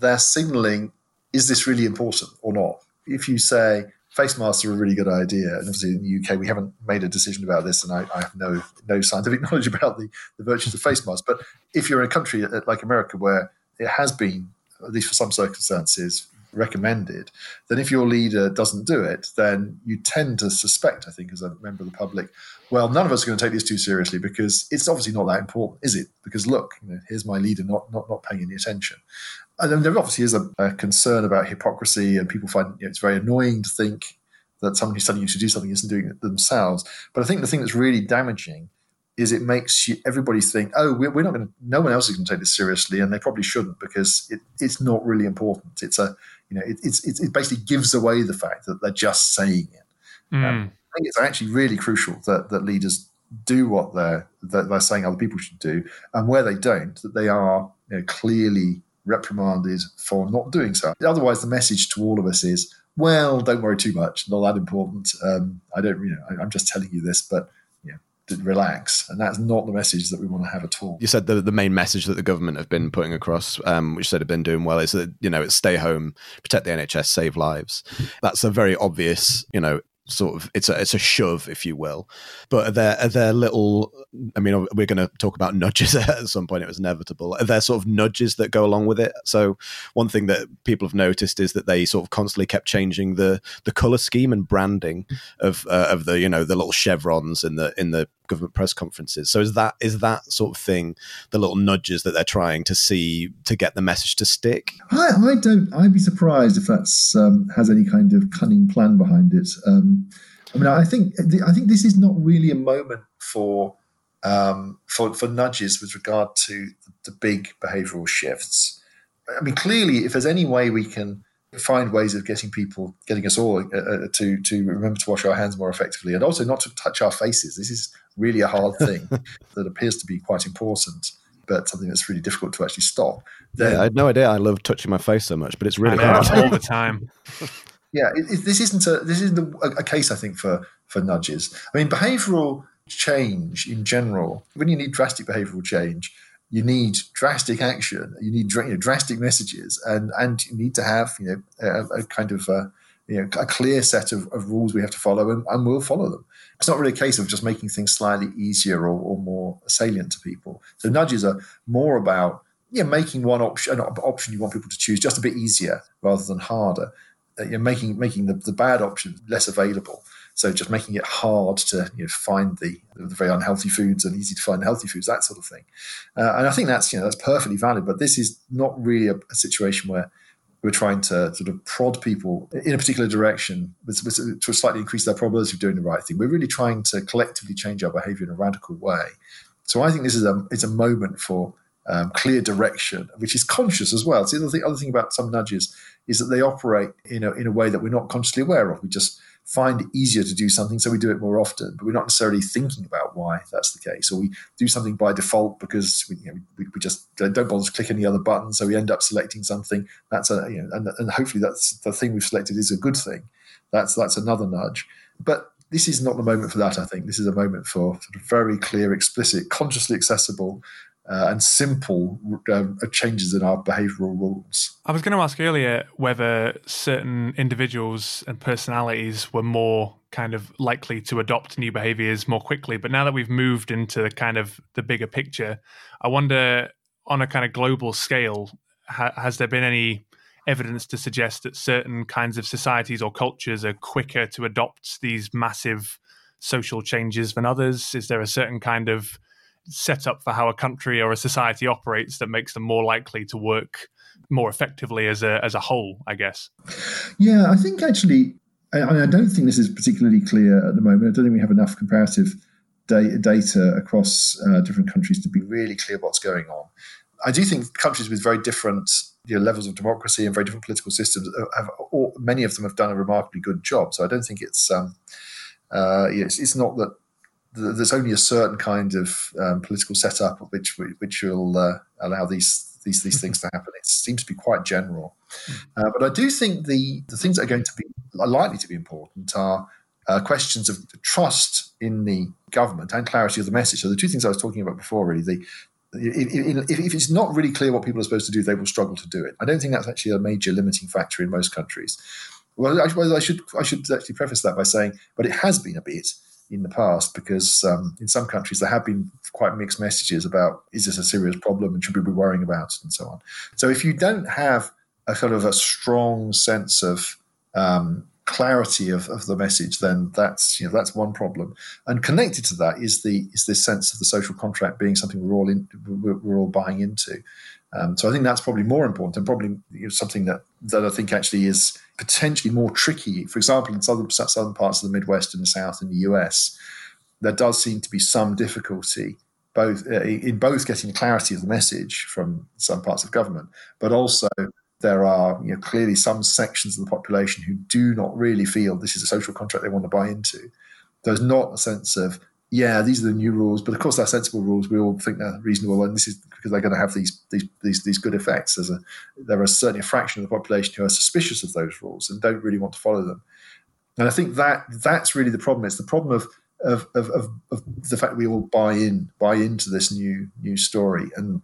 [0.00, 0.92] they're signalling
[1.32, 2.80] is this really important or not?
[3.06, 6.38] If you say face masks are a really good idea, and obviously in the UK
[6.38, 9.66] we haven't made a decision about this, and I, I have no no scientific knowledge
[9.66, 11.24] about the, the virtues of face masks.
[11.26, 11.40] But
[11.74, 14.48] if you're in a country uh, like America where it has been,
[14.84, 17.30] at least for some circumstances, recommended,
[17.68, 21.42] then if your leader doesn't do it, then you tend to suspect, I think, as
[21.42, 22.28] a member of the public,
[22.70, 25.26] well, none of us are going to take this too seriously because it's obviously not
[25.26, 26.08] that important, is it?
[26.24, 28.98] Because look, you know, here's my leader not, not, not paying any attention.
[29.58, 32.90] And then there obviously is a, a concern about hypocrisy, and people find you know,
[32.90, 34.18] it's very annoying to think
[34.60, 36.84] that someone who's telling you to do something isn't doing it themselves.
[37.14, 38.68] But I think the thing that's really damaging
[39.16, 42.08] is it makes you, everybody think, oh, we're, we're not going to, no one else
[42.08, 45.26] is going to take this seriously, and they probably shouldn't because it, it's not really
[45.26, 45.82] important.
[45.82, 46.16] It's a,
[46.50, 50.34] you know, it, it's, it basically gives away the fact that they're just saying it.
[50.34, 50.44] Mm.
[50.44, 53.10] Um, I think it's actually really crucial that, that leaders
[53.44, 55.84] do what they're that they're saying other people should do,
[56.14, 60.94] and where they don't, that they are you know, clearly reprimanded for not doing so.
[61.04, 64.58] Otherwise, the message to all of us is, well, don't worry too much, not that
[64.58, 65.10] important.
[65.22, 67.50] Um, I don't, you know, I, I'm just telling you this, but
[68.36, 69.08] relax.
[69.08, 70.98] And that's not the message that we want to have at all.
[71.00, 74.08] You said the, the main message that the government have been putting across, um, which
[74.08, 77.06] said have been doing well, is that, you know, it's stay home, protect the NHS,
[77.06, 77.82] save lives.
[78.22, 81.76] That's a very obvious, you know, sort of it's a it's a shove, if you
[81.76, 82.08] will.
[82.48, 83.92] But are there are there little?
[84.34, 86.62] I mean, we're going to talk about nudges at some point.
[86.62, 87.36] It was inevitable.
[87.38, 89.12] Are there sort of nudges that go along with it?
[89.24, 89.56] So
[89.94, 93.40] one thing that people have noticed is that they sort of constantly kept changing the
[93.64, 95.06] the color scheme and branding
[95.40, 98.72] of uh, of the you know the little chevrons in the in the government press
[98.72, 99.30] conferences.
[99.30, 100.96] So is that is that sort of thing
[101.30, 104.72] the little nudges that they're trying to see to get the message to stick?
[104.90, 105.72] I, I don't.
[105.74, 109.48] I'd be surprised if that's um, has any kind of cunning plan behind it.
[109.66, 110.08] Um,
[110.54, 113.76] I mean, I think I think this is not really a moment for
[114.22, 116.68] um, for for nudges with regard to
[117.04, 118.82] the big behavioural shifts.
[119.36, 121.24] I mean, clearly, if there's any way we can
[121.56, 125.24] find ways of getting people, getting us all uh, uh, to to remember to wash
[125.24, 127.56] our hands more effectively, and also not to touch our faces.
[127.56, 129.08] This is really a hard thing
[129.54, 131.12] that appears to be quite important,
[131.46, 133.22] but something that's really difficult to actually stop.
[133.54, 134.28] Then, yeah, I had no idea.
[134.28, 137.10] I love touching my face so much, but it's really hard all the time.
[137.92, 141.00] yeah, it, it, this isn't a this isn't a, a case I think for for
[141.00, 141.54] nudges.
[141.74, 144.44] I mean, behavioural change in general.
[144.54, 146.14] When you need drastic behavioural change,
[146.50, 150.82] you need drastic action, you need you know, drastic messages, and and you need to
[150.82, 152.72] have you know a, a kind of a,
[153.06, 155.80] you know a clear set of, of rules we have to follow, and, and, we'll
[155.80, 156.24] follow them.
[156.58, 160.12] It's not really a case of just making things slightly easier or, or more salient
[160.12, 160.62] to people.
[160.78, 164.78] So nudges are more about yeah making one option an option you want people to
[164.78, 166.92] choose just a bit easier rather than harder.
[167.38, 170.02] Uh, you're making making the, the bad option less available.
[170.38, 174.14] So just making it hard to you know, find the, the, very unhealthy foods and
[174.14, 175.64] easy to find healthy foods, that sort of thing.
[176.16, 177.84] Uh, and I think that's you know that's perfectly valid.
[177.84, 180.12] But this is not really a, a situation where
[180.62, 185.14] we're trying to sort of prod people in a particular direction to slightly increase their
[185.14, 186.18] probability of doing the right thing.
[186.18, 189.06] We're really trying to collectively change our behavior in a radical way.
[189.64, 191.52] So I think this is a it's a moment for
[191.88, 194.24] um, clear direction, which is conscious as well.
[194.24, 195.74] So the other thing, other thing about some nudges
[196.06, 198.80] is that they operate in a, in a way that we're not consciously aware of.
[198.82, 201.74] We just find it easier to do something, so we do it more often.
[201.76, 205.14] But we're not necessarily thinking about why that's the case, or we do something by
[205.14, 208.52] default because we, you know, we, we just don't bother to click any other button,
[208.52, 209.88] so we end up selecting something.
[210.10, 212.96] That's a you know, and, and hopefully that's the thing we've selected is a good
[212.96, 213.22] thing.
[213.72, 214.86] That's that's another nudge.
[215.18, 216.78] But this is not the moment for that.
[216.78, 220.62] I think this is a moment for sort of very clear, explicit, consciously accessible
[221.10, 222.20] uh, and simple
[222.52, 224.78] uh, changes in our behavioral rules.
[224.84, 230.52] I was going to ask earlier whether certain individuals and personalities were more kind of
[230.58, 232.76] likely to adopt new behaviors more quickly.
[232.76, 235.60] But now that we've moved into the kind of the bigger picture,
[236.00, 236.70] I wonder
[237.06, 238.50] on a kind of global scale,
[238.86, 240.06] ha- has there been any
[240.46, 245.30] evidence to suggest that certain kinds of societies or cultures are quicker to adopt these
[245.32, 245.98] massive
[246.38, 247.94] social changes than others?
[247.94, 249.18] Is there a certain kind of
[249.68, 253.36] setup for how a country or a society operates that makes them more likely to
[253.36, 253.88] work
[254.30, 255.98] more effectively as a as a whole?
[256.06, 256.50] I guess.
[257.18, 258.34] Yeah, I think actually,
[258.72, 261.04] I, I don't think this is particularly clear at the moment.
[261.04, 262.34] I don't think we have enough comparative
[262.86, 266.64] data, data across uh, different countries to be really clear what's going on.
[267.24, 268.90] I do think countries with very different
[269.26, 272.64] you know, levels of democracy and very different political systems have, all, many of them
[272.64, 273.92] have done a remarkably good job.
[273.92, 274.94] So I don't think it's um,
[275.70, 276.94] uh, it's, it's, not that
[277.52, 282.78] there's only a certain kind of um, political setup which which will uh, allow these
[282.84, 283.72] these these things to happen.
[283.76, 285.16] It seems to be quite general,
[285.76, 287.84] uh, but I do think the the things that are going to be
[288.14, 289.68] likely to be important are
[290.08, 293.82] uh, questions of trust in the government and clarity of the message.
[293.82, 295.44] So the two things I was talking about before, really, the
[295.94, 298.94] if, if, it's not really clear what people are supposed to do, they will struggle
[298.94, 299.34] to do it.
[299.40, 301.96] I don't think that's actually a major limiting factor in most countries.
[302.56, 305.58] Well, I, well, I should I should actually preface that by saying, but it has
[305.58, 306.08] been a bit
[306.50, 310.64] in the past because um, in some countries there have been quite mixed messages about
[310.72, 313.20] is this a serious problem and should we be worrying about it and so on.
[313.56, 314.70] So if you don't have
[315.06, 317.16] a kind of a strong sense of
[317.54, 321.54] um, clarity of, of the message, then that's you know that's one problem.
[321.86, 325.20] And connected to that is the is this sense of the social contract being something
[325.26, 327.22] we're all in, we're, all buying into.
[327.72, 329.58] Um, so I think that's probably more important and probably
[329.90, 333.24] something that that I think actually is potentially more tricky.
[333.26, 336.56] For example, in southern southern parts of the Midwest and the South in the US,
[337.20, 339.16] there does seem to be some difficulty
[339.58, 343.48] both uh, in both getting clarity of the message from some parts of government,
[343.80, 344.28] but also
[344.80, 348.76] there are you know, clearly some sections of the population who do not really feel
[348.76, 350.48] this is a social contract they want to buy into.
[351.02, 354.06] There's not a sense of, yeah, these are the new rules, but of course they're
[354.06, 354.68] sensible rules.
[354.68, 357.44] We all think they're reasonable, and this is because they're going to have these these
[357.62, 358.54] these, these good effects.
[358.54, 358.80] There's a
[359.16, 362.20] there are certainly a fraction of the population who are suspicious of those rules and
[362.20, 363.22] don't really want to follow them.
[363.98, 365.66] And I think that that's really the problem.
[365.66, 366.26] It's the problem of
[366.60, 370.56] of, of, of, of the fact we all buy in buy into this new new
[370.56, 371.42] story and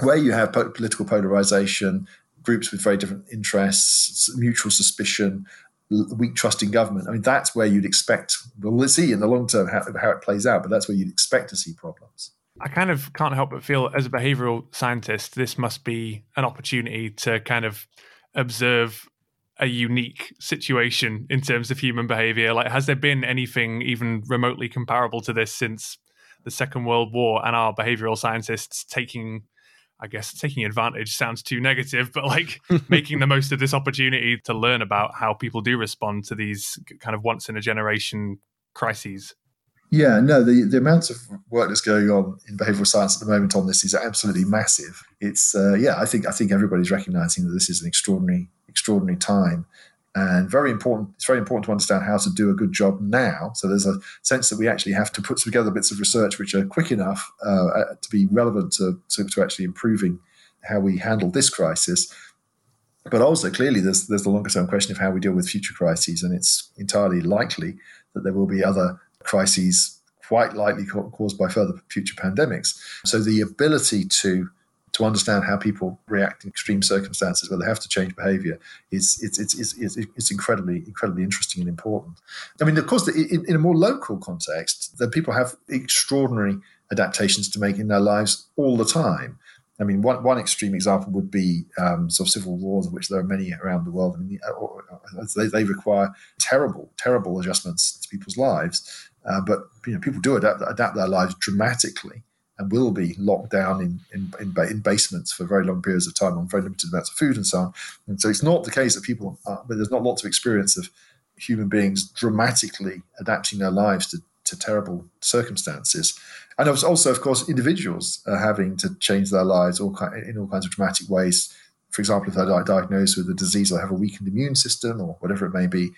[0.00, 2.08] where you have political polarization
[2.42, 5.46] groups with very different interests, mutual suspicion,
[5.90, 7.08] weak trust in government.
[7.08, 8.36] I mean, that's where you'd expect.
[8.60, 10.96] Well, let's see in the long term how, how it plays out, but that's where
[10.96, 12.32] you'd expect to see problems.
[12.60, 16.44] I kind of can't help but feel, as a behavioral scientist, this must be an
[16.44, 17.86] opportunity to kind of
[18.34, 19.08] observe
[19.58, 22.52] a unique situation in terms of human behavior.
[22.52, 25.98] Like, has there been anything even remotely comparable to this since
[26.44, 29.42] the Second World War and our behavioral scientists taking
[30.00, 34.38] I guess taking advantage sounds too negative, but like making the most of this opportunity
[34.44, 38.38] to learn about how people do respond to these kind of once in a generation
[38.74, 39.34] crises.
[39.92, 41.16] Yeah, no, the, the amount of
[41.50, 45.02] work that's going on in behavioral science at the moment on this is absolutely massive.
[45.20, 49.18] It's uh, yeah, I think I think everybody's recognizing that this is an extraordinary extraordinary
[49.18, 49.66] time,
[50.14, 51.10] and very important.
[51.16, 53.52] It's very important to understand how to do a good job now.
[53.54, 56.54] So there's a sense that we actually have to put together bits of research which
[56.54, 60.18] are quick enough uh, uh, to be relevant to, to, to actually improving
[60.62, 62.12] how we handle this crisis.
[63.04, 65.72] But also, clearly, there's there's the longer term question of how we deal with future
[65.72, 67.78] crises, and it's entirely likely
[68.14, 72.78] that there will be other crises, quite likely caused by further future pandemics.
[73.06, 74.50] So the ability to
[74.92, 78.58] to understand how people react in extreme circumstances where they have to change behavior
[78.90, 82.16] is it's it's, it's, it's incredibly incredibly interesting and important.
[82.60, 86.58] I mean, of course, in, in, a more local context, that people have extraordinary
[86.90, 89.38] adaptations to make in their lives all the time.
[89.80, 93.08] I mean, one, one extreme example would be um, sort of civil wars, of which
[93.08, 94.14] there are many around the world.
[94.14, 99.08] I mean, uh, they, they require terrible, terrible adjustments to people's lives.
[99.24, 102.22] Uh, but you know, people do adapt, adapt their lives dramatically
[102.60, 106.14] and will be locked down in, in, in, in, basements for very long periods of
[106.14, 107.74] time on very limited amounts of food and so on.
[108.06, 110.76] And so it's not the case that people, are, but there's not lots of experience
[110.76, 110.90] of
[111.36, 116.20] human beings dramatically adapting their lives to, to terrible circumstances.
[116.58, 119.96] And also, of course, individuals are having to change their lives all
[120.28, 121.56] in all kinds of dramatic ways.
[121.88, 125.16] For example, if they're diagnosed with a disease or have a weakened immune system or
[125.20, 125.92] whatever it may be.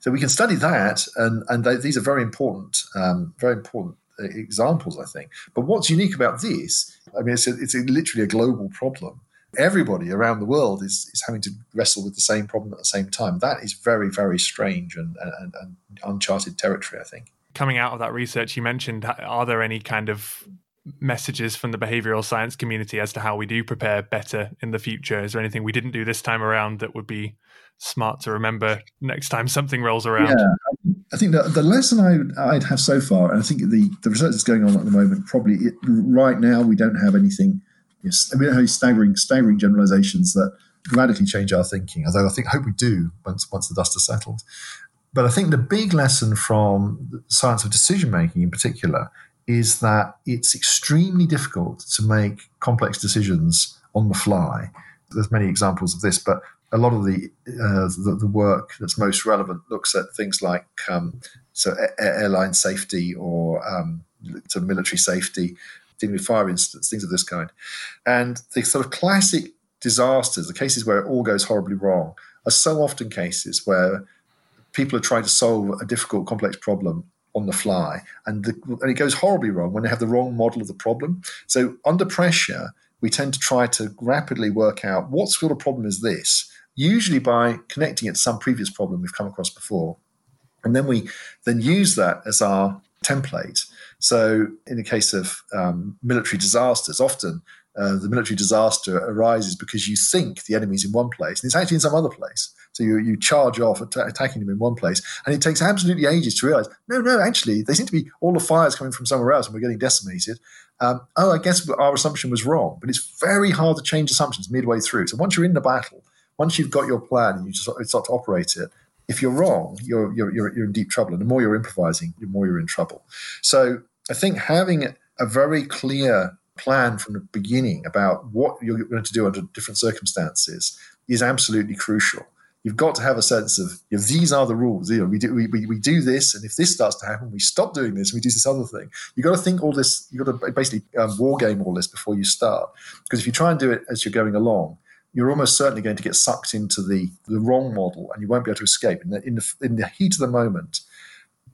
[0.00, 4.98] So we can study that, and, and these are very important, um, very important examples,
[4.98, 5.30] I think.
[5.54, 9.20] But what's unique about this, I mean, it's, a, it's a, literally a global problem.
[9.56, 12.84] Everybody around the world is, is having to wrestle with the same problem at the
[12.84, 13.38] same time.
[13.38, 17.32] That is very, very strange and, and, and uncharted territory, I think.
[17.54, 20.44] Coming out of that research you mentioned, are there any kind of
[21.00, 24.78] messages from the behavioral science community as to how we do prepare better in the
[24.78, 25.22] future?
[25.22, 27.36] Is there anything we didn't do this time around that would be
[27.78, 30.38] smart to remember next time something rolls around?
[30.38, 30.54] Yeah,
[31.12, 33.90] I think the, the lesson I would, I'd have so far, and I think the,
[34.02, 37.14] the research that's going on at the moment, probably it, right now we don't have
[37.14, 37.62] anything.
[38.02, 40.52] Yes, we don't have any staggering staggering generalizations that
[40.92, 42.04] radically change our thinking.
[42.06, 44.42] Although I think hope we do once once the dust has settled.
[45.14, 49.10] But I think the big lesson from the science of decision making in particular
[49.46, 54.70] is that it's extremely difficult to make complex decisions on the fly.
[55.10, 58.98] There's many examples of this, but a lot of the uh, the, the, work that's
[58.98, 61.20] most relevant looks at things like um,
[61.52, 64.04] so airline safety or um,
[64.48, 65.56] to military safety,
[65.98, 67.50] dealing with fire incidents, things of this kind,
[68.06, 72.14] and the sort of classic disasters, the cases where it all goes horribly wrong,
[72.46, 74.04] are so often cases where
[74.72, 77.04] people are trying to solve a difficult, complex problem
[77.34, 80.36] on the fly, and, the, and it goes horribly wrong when they have the wrong
[80.36, 81.22] model of the problem.
[81.46, 85.86] So under pressure, we tend to try to rapidly work out what sort of problem
[85.86, 89.96] is this, usually by connecting it to some previous problem we've come across before,
[90.62, 91.08] and then we
[91.44, 93.66] then use that as our template.
[93.98, 97.42] So in the case of um, military disasters, often
[97.76, 101.56] uh, the military disaster arises because you think the enemy's in one place and it's
[101.56, 102.54] actually in some other place.
[102.72, 106.38] So you, you charge off attacking them in one place, and it takes absolutely ages
[106.38, 109.32] to realize no, no, actually, they seem to be all the fires coming from somewhere
[109.32, 110.38] else, and we're getting decimated.
[110.80, 114.48] Um, oh, I guess our assumption was wrong, but it's very hard to change assumptions
[114.48, 115.08] midway through.
[115.08, 116.04] So once you're in the battle,
[116.38, 118.70] once you've got your plan and you just start to operate it,
[119.08, 121.12] if you're wrong, you're, you're, you're, you're in deep trouble.
[121.12, 123.02] And the more you're improvising, the more you're in trouble.
[123.42, 129.02] So I think having a very clear plan from the beginning about what you're going
[129.02, 132.26] to do under different circumstances is absolutely crucial.
[132.64, 134.90] You've got to have a sense of you know, these are the rules.
[134.90, 137.30] You know, we do we, we, we do this, and if this starts to happen,
[137.30, 138.90] we stop doing this, and we do this other thing.
[139.14, 140.08] You've got to think all this.
[140.10, 142.68] You've got to basically um, war game all this before you start.
[143.04, 144.76] Because if you try and do it as you're going along,
[145.12, 148.44] you're almost certainly going to get sucked into the the wrong model, and you won't
[148.44, 149.02] be able to escape.
[149.02, 150.80] In the in the, in the heat of the moment,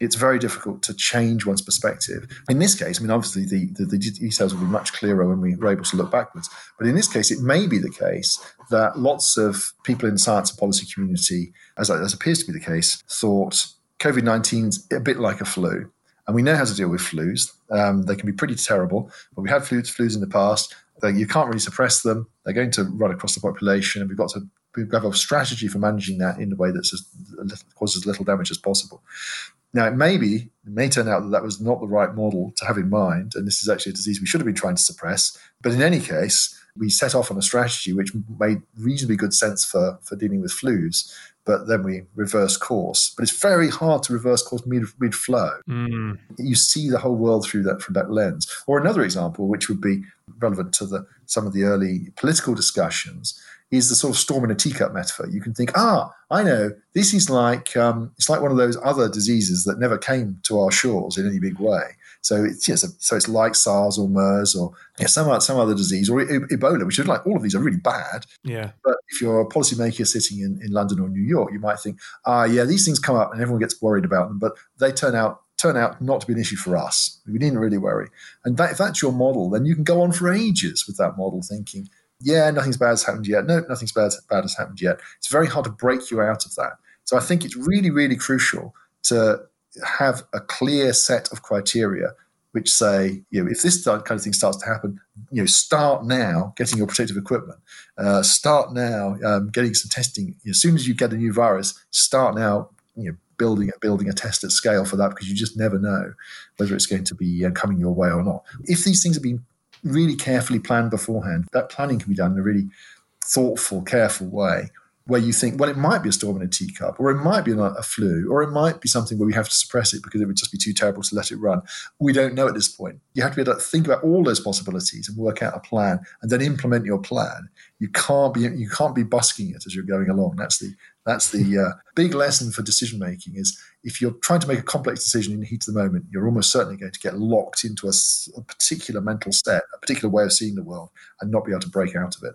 [0.01, 2.27] it's very difficult to change one's perspective.
[2.49, 5.41] In this case, I mean, obviously the, the, the, details will be much clearer when
[5.41, 6.51] we are able to look backwards.
[6.79, 8.39] But in this case, it may be the case
[8.71, 12.59] that lots of people in the science and policy community, as, as appears to be
[12.59, 13.67] the case, thought
[14.01, 15.91] COVID 19 is a bit like a flu.
[16.27, 17.53] And we know how to deal with flus.
[17.71, 20.75] Um, they can be pretty terrible, but we had flus, flus in the past.
[21.03, 22.29] You can't really suppress them.
[22.45, 25.69] They're going to run across the population, and we've got to we have a strategy
[25.69, 26.91] for managing that in a way that
[27.77, 29.03] causes as little damage as possible.
[29.73, 32.53] Now, it may be, it may turn out that that was not the right model
[32.57, 34.77] to have in mind, and this is actually a disease we should have been trying
[34.77, 35.37] to suppress.
[35.63, 39.65] But in any case, we set off on a strategy which made reasonably good sense
[39.65, 41.13] for, for dealing with flus,
[41.45, 43.13] but then we reverse course.
[43.17, 45.51] But it's very hard to reverse course mid, mid flow.
[45.69, 46.19] Mm.
[46.39, 48.51] You see the whole world through that from that lens.
[48.67, 50.03] Or another example, which would be
[50.39, 54.51] relevant to the some of the early political discussions, is the sort of storm in
[54.51, 55.29] a teacup metaphor.
[55.29, 58.79] You can think, ah, I know, this is like um, it's like one of those
[58.83, 61.97] other diseases that never came to our shores in any big way.
[62.25, 64.73] So it's yes, so it's like SARS or MERS or
[65.07, 68.25] some some other disease or Ebola, which is like all of these are really bad.
[68.43, 68.71] Yeah.
[68.83, 72.01] But if you're a policymaker sitting in, in London or New York, you might think,
[72.25, 75.15] ah, yeah, these things come up and everyone gets worried about them, but they turn
[75.15, 77.21] out turn out not to be an issue for us.
[77.31, 78.09] We didn't really worry.
[78.45, 81.19] And that, if that's your model, then you can go on for ages with that
[81.19, 81.89] model, thinking
[82.21, 83.45] yeah, nothing's bad has happened yet.
[83.45, 84.99] No, nothing's bad, bad has happened yet.
[85.19, 86.73] It's very hard to break you out of that.
[87.05, 89.43] So I think it's really, really crucial to
[89.85, 92.13] have a clear set of criteria
[92.53, 95.01] which say, you know, if this kind of thing starts to happen,
[95.33, 97.59] you know, start now getting your protective equipment.
[97.99, 100.37] Uh, start now um, getting some testing.
[100.49, 104.13] As soon as you get a new virus, start now, you know, building building a
[104.13, 106.15] test at scale for that because you just never know
[106.59, 108.45] whether it's going to be uh, coming your way or not.
[108.67, 109.45] If these things have been
[109.85, 111.47] really carefully planned beforehand.
[111.53, 112.69] That planning can be done in a really
[113.25, 114.71] thoughtful, careful way
[115.07, 117.45] where you think, well, it might be a storm in a teacup, or it might
[117.45, 120.21] be a flu, or it might be something where we have to suppress it because
[120.21, 121.61] it would just be too terrible to let it run.
[122.01, 123.01] We don't know at this point.
[123.13, 125.61] You have to be able to think about all those possibilities and work out a
[125.61, 127.51] plan, and then implement your plan.
[127.81, 130.37] You can't be you can't be busking it as you're going along.
[130.37, 133.37] That's the that's the uh, big lesson for decision making.
[133.37, 136.07] Is if you're trying to make a complex decision in the heat of the moment,
[136.11, 137.93] you're almost certainly going to get locked into a,
[138.39, 140.89] a particular mental set, a particular way of seeing the world,
[141.21, 142.35] and not be able to break out of it.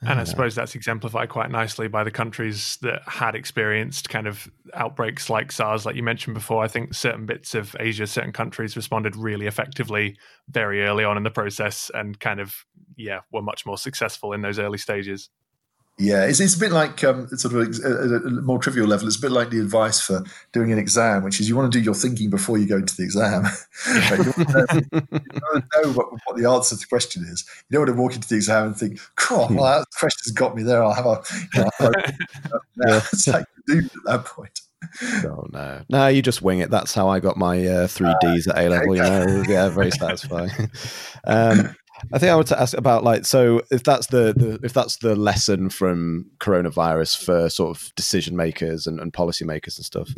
[0.00, 4.48] And I suppose that's exemplified quite nicely by the countries that had experienced kind of
[4.74, 6.62] outbreaks like SARS, like you mentioned before.
[6.62, 10.16] I think certain bits of Asia, certain countries responded really effectively
[10.48, 12.54] very early on in the process and kind of,
[12.96, 15.30] yeah, were much more successful in those early stages.
[16.00, 19.08] Yeah, it's, it's a bit like um, sort of a, a, more trivial level.
[19.08, 20.22] It's a bit like the advice for
[20.52, 22.96] doing an exam, which is you want to do your thinking before you go into
[22.96, 23.46] the exam.
[23.88, 27.44] you, want know, you to know what, what, the answer to the question is.
[27.68, 30.54] You don't want to walk into the exam and think, "Cool, well, that question's got
[30.54, 30.84] me there.
[30.84, 31.22] I'll have a."
[31.54, 34.60] You know, I'll have a it's like do at that point.
[35.24, 36.70] Oh no, no, you just wing it.
[36.70, 38.94] That's how I got my uh, three Ds at A level.
[38.94, 40.70] You know, yeah, very satisfying.
[41.24, 41.74] Um,
[42.12, 44.98] I think I want to ask about like so if that's the, the if that's
[44.98, 50.08] the lesson from coronavirus for sort of decision makers and, and policymakers and stuff,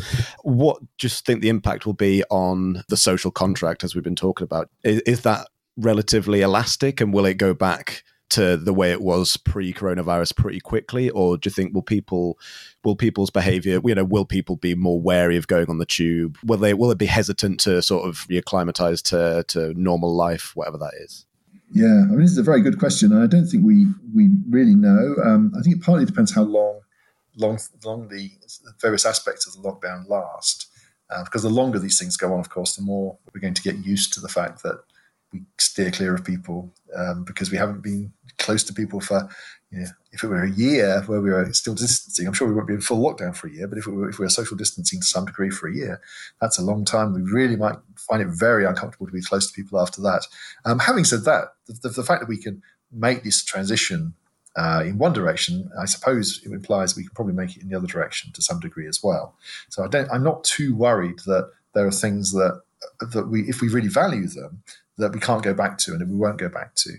[0.43, 4.45] what just think the impact will be on the social contract as we've been talking
[4.45, 4.69] about?
[4.85, 9.37] Is, is that relatively elastic and will it go back to the way it was
[9.37, 11.11] pre-coronavirus pretty quickly?
[11.11, 12.39] Or do you think will people
[12.85, 16.39] will people's behavior you know will people be more wary of going on the tube?
[16.45, 20.79] Will they will it be hesitant to sort of reacclimatize to to normal life whatever
[20.79, 21.27] that is
[21.73, 24.29] yeah i mean this is a very good question and i don't think we we
[24.49, 25.15] really know.
[25.25, 26.81] Um, i think it partly depends how long
[27.37, 28.31] long long the
[28.81, 30.67] various aspects of the lockdown last.
[31.11, 33.63] Uh, because the longer these things go on of course the more we're going to
[33.63, 34.79] get used to the fact that
[35.33, 39.29] we steer clear of people um, because we haven't been close to people for,
[39.79, 42.67] know, if it were a year where we were still distancing, I'm sure we won't
[42.67, 44.57] be in full lockdown for a year, but if we were, if we were social
[44.57, 46.01] distancing to some degree for a year,
[46.41, 47.15] that's a long time.
[47.15, 50.27] We really might find it very uncomfortable to be close to people after that.
[50.65, 54.15] Um, having said that, the, the, the, fact that we can make this transition
[54.57, 57.77] uh, in one direction, I suppose it implies we can probably make it in the
[57.77, 59.37] other direction to some degree as well.
[59.69, 62.61] So I don't, I'm not too worried that there are things that
[63.13, 64.63] that we, if we really value them,
[64.97, 66.93] that we can't go back to and we won't go back to.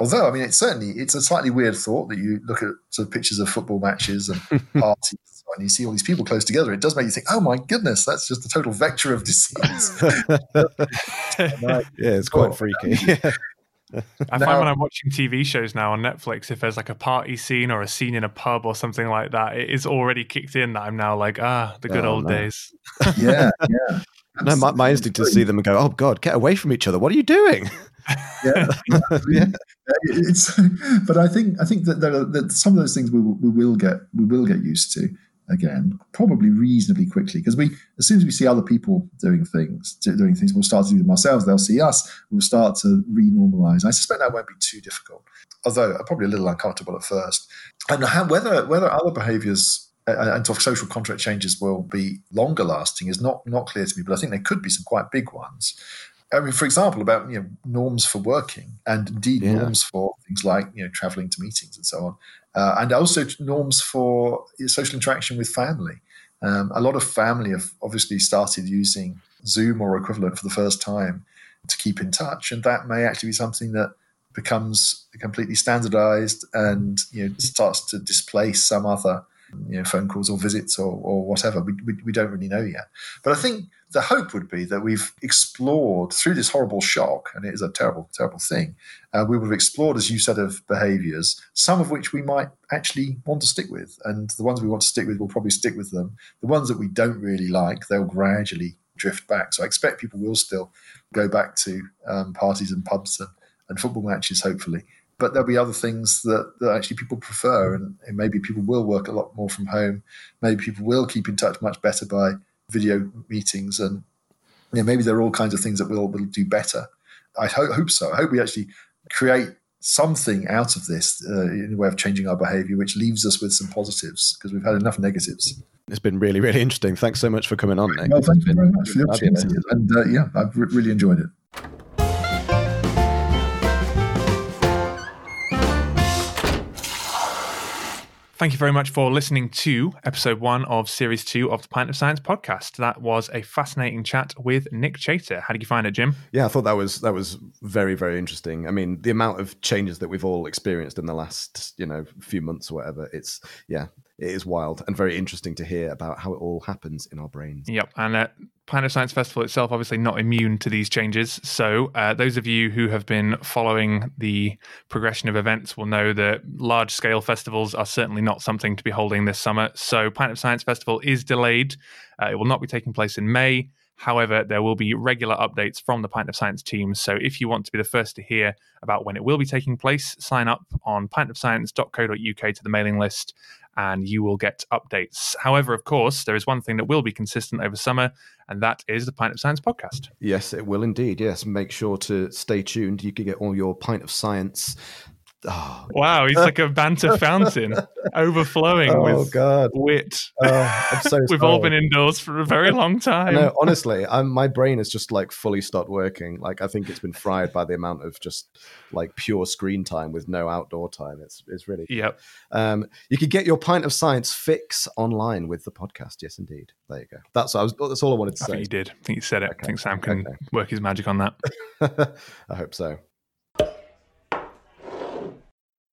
[0.00, 3.08] Although, I mean, it's certainly it's a slightly weird thought that you look at sort
[3.08, 5.18] of pictures of football matches and parties
[5.56, 6.72] and you see all these people close together.
[6.72, 9.98] It does make you think, oh my goodness, that's just a total vector of disease.
[10.02, 12.96] yeah, it's quite freaky.
[14.30, 16.94] I now, find when I'm watching TV shows now on Netflix, if there's like a
[16.94, 20.24] party scene or a scene in a pub or something like that, it is already
[20.24, 22.30] kicked in that I'm now like, ah, the good oh, old no.
[22.30, 22.72] days.
[23.18, 24.00] yeah, yeah.
[24.40, 26.88] No, my, my instinct to see them and go, "Oh God, get away from each
[26.88, 26.98] other!
[26.98, 27.70] What are you doing?"
[28.44, 28.66] yeah,
[29.28, 29.46] yeah.
[31.06, 33.34] But I think I think that, there are, that some of those things we will,
[33.34, 35.08] we will get we will get used to
[35.50, 39.94] again, probably reasonably quickly because we as soon as we see other people doing things
[39.96, 41.44] doing things, we'll start to do them ourselves.
[41.44, 42.10] They'll see us.
[42.30, 43.84] We'll start to renormalize.
[43.84, 45.24] I suspect that won't be too difficult,
[45.64, 47.50] although uh, probably a little uncomfortable at first.
[47.90, 53.20] And how, whether whether other behaviours and social contract changes will be longer lasting is
[53.20, 55.80] not not clear to me, but I think there could be some quite big ones.
[56.32, 59.54] I mean, for example, about you know norms for working and indeed yeah.
[59.54, 62.16] norms for things like you know traveling to meetings and so on,
[62.54, 66.00] uh, and also norms for social interaction with family.
[66.42, 70.82] Um, a lot of family have obviously started using Zoom or equivalent for the first
[70.82, 71.24] time
[71.68, 73.94] to keep in touch, and that may actually be something that
[74.34, 79.22] becomes completely standardized and you know starts to displace some other
[79.68, 81.60] you know, phone calls or visits or, or whatever.
[81.60, 82.88] We, we, we, don't really know yet.
[83.22, 87.44] But I think the hope would be that we've explored through this horrible shock, and
[87.44, 88.74] it is a terrible, terrible thing.
[89.12, 92.48] Uh, we would have explored a new set of behaviors, some of which we might
[92.70, 93.98] actually want to stick with.
[94.04, 96.16] And the ones we want to stick with, we'll probably stick with them.
[96.40, 99.52] The ones that we don't really like, they'll gradually drift back.
[99.52, 100.72] So I expect people will still
[101.12, 103.28] go back to um, parties and pubs and,
[103.68, 104.84] and football matches, hopefully
[105.22, 108.82] but there'll be other things that, that actually people prefer, and, and, maybe people will
[108.82, 110.02] work a lot more from home.
[110.40, 112.32] Maybe people will keep in touch much better by
[112.70, 114.02] video meetings, and
[114.72, 116.86] you know, maybe there are all kinds of things that we'll, we'll do better.
[117.38, 118.12] I ho- hope so.
[118.12, 118.66] I hope we actually
[119.12, 123.24] create something out of this uh, in a way of changing our behavior, which leaves
[123.24, 125.62] us with some positives because we've had enough negatives.
[125.86, 126.96] It's been really, really interesting.
[126.96, 128.10] Thanks so much for coming on, Nick.
[128.10, 129.54] Well, thank you very much for the opportunity.
[129.70, 131.26] And uh, yeah, I've re- really enjoyed it.
[138.42, 141.88] Thank you very much for listening to episode one of series two of the Pint
[141.88, 142.74] of Science podcast.
[142.74, 145.40] That was a fascinating chat with Nick Chater.
[145.40, 146.16] How did you find it, Jim?
[146.32, 148.66] Yeah, I thought that was that was very very interesting.
[148.66, 152.04] I mean, the amount of changes that we've all experienced in the last you know
[152.18, 153.08] few months or whatever.
[153.12, 153.86] It's yeah,
[154.18, 157.28] it is wild and very interesting to hear about how it all happens in our
[157.28, 157.68] brains.
[157.68, 158.28] Yep, and uh,
[158.66, 161.40] Pint of Science Festival itself obviously not immune to these changes.
[161.42, 164.56] So uh, those of you who have been following the
[164.88, 168.90] progression of events will know that large scale festivals are certainly not something to be
[168.90, 169.70] holding this summer.
[169.74, 171.76] So Pint of Science Festival is delayed.
[172.22, 173.70] Uh, it will not be taking place in May.
[173.96, 176.94] However, there will be regular updates from the Pint of Science team.
[176.94, 179.46] So if you want to be the first to hear about when it will be
[179.46, 183.34] taking place, sign up on pintofscience.co.uk to the mailing list
[183.76, 185.34] and you will get updates.
[185.40, 188.12] However, of course, there is one thing that will be consistent over summer,
[188.48, 190.08] and that is the Pint of Science podcast.
[190.20, 191.20] Yes, it will indeed.
[191.20, 193.02] Yes, make sure to stay tuned.
[193.02, 194.76] You can get all your Pint of Science
[195.48, 195.86] Oh.
[195.90, 197.74] Wow, he's like a banter fountain,
[198.14, 199.70] overflowing oh, with God.
[199.74, 200.20] wit.
[200.40, 203.34] Oh, I'm so We've all been indoors for a very long time.
[203.34, 206.38] No, honestly, I'm, my brain has just like fully stopped working.
[206.40, 208.56] Like I think it's been fried by the amount of just
[208.92, 211.20] like pure screen time with no outdoor time.
[211.22, 212.20] It's it's really yep.
[212.52, 216.22] Um, you could get your pint of science fix online with the podcast.
[216.22, 216.72] Yes, indeed.
[216.88, 217.18] There you go.
[217.34, 217.74] That's I was.
[217.74, 218.58] That's all I wanted to I say.
[218.60, 218.90] you did.
[218.90, 219.50] I think you said it.
[219.50, 219.60] Okay.
[219.62, 220.36] I think Sam can okay.
[220.52, 221.34] work his magic on that.
[222.48, 222.98] I hope so.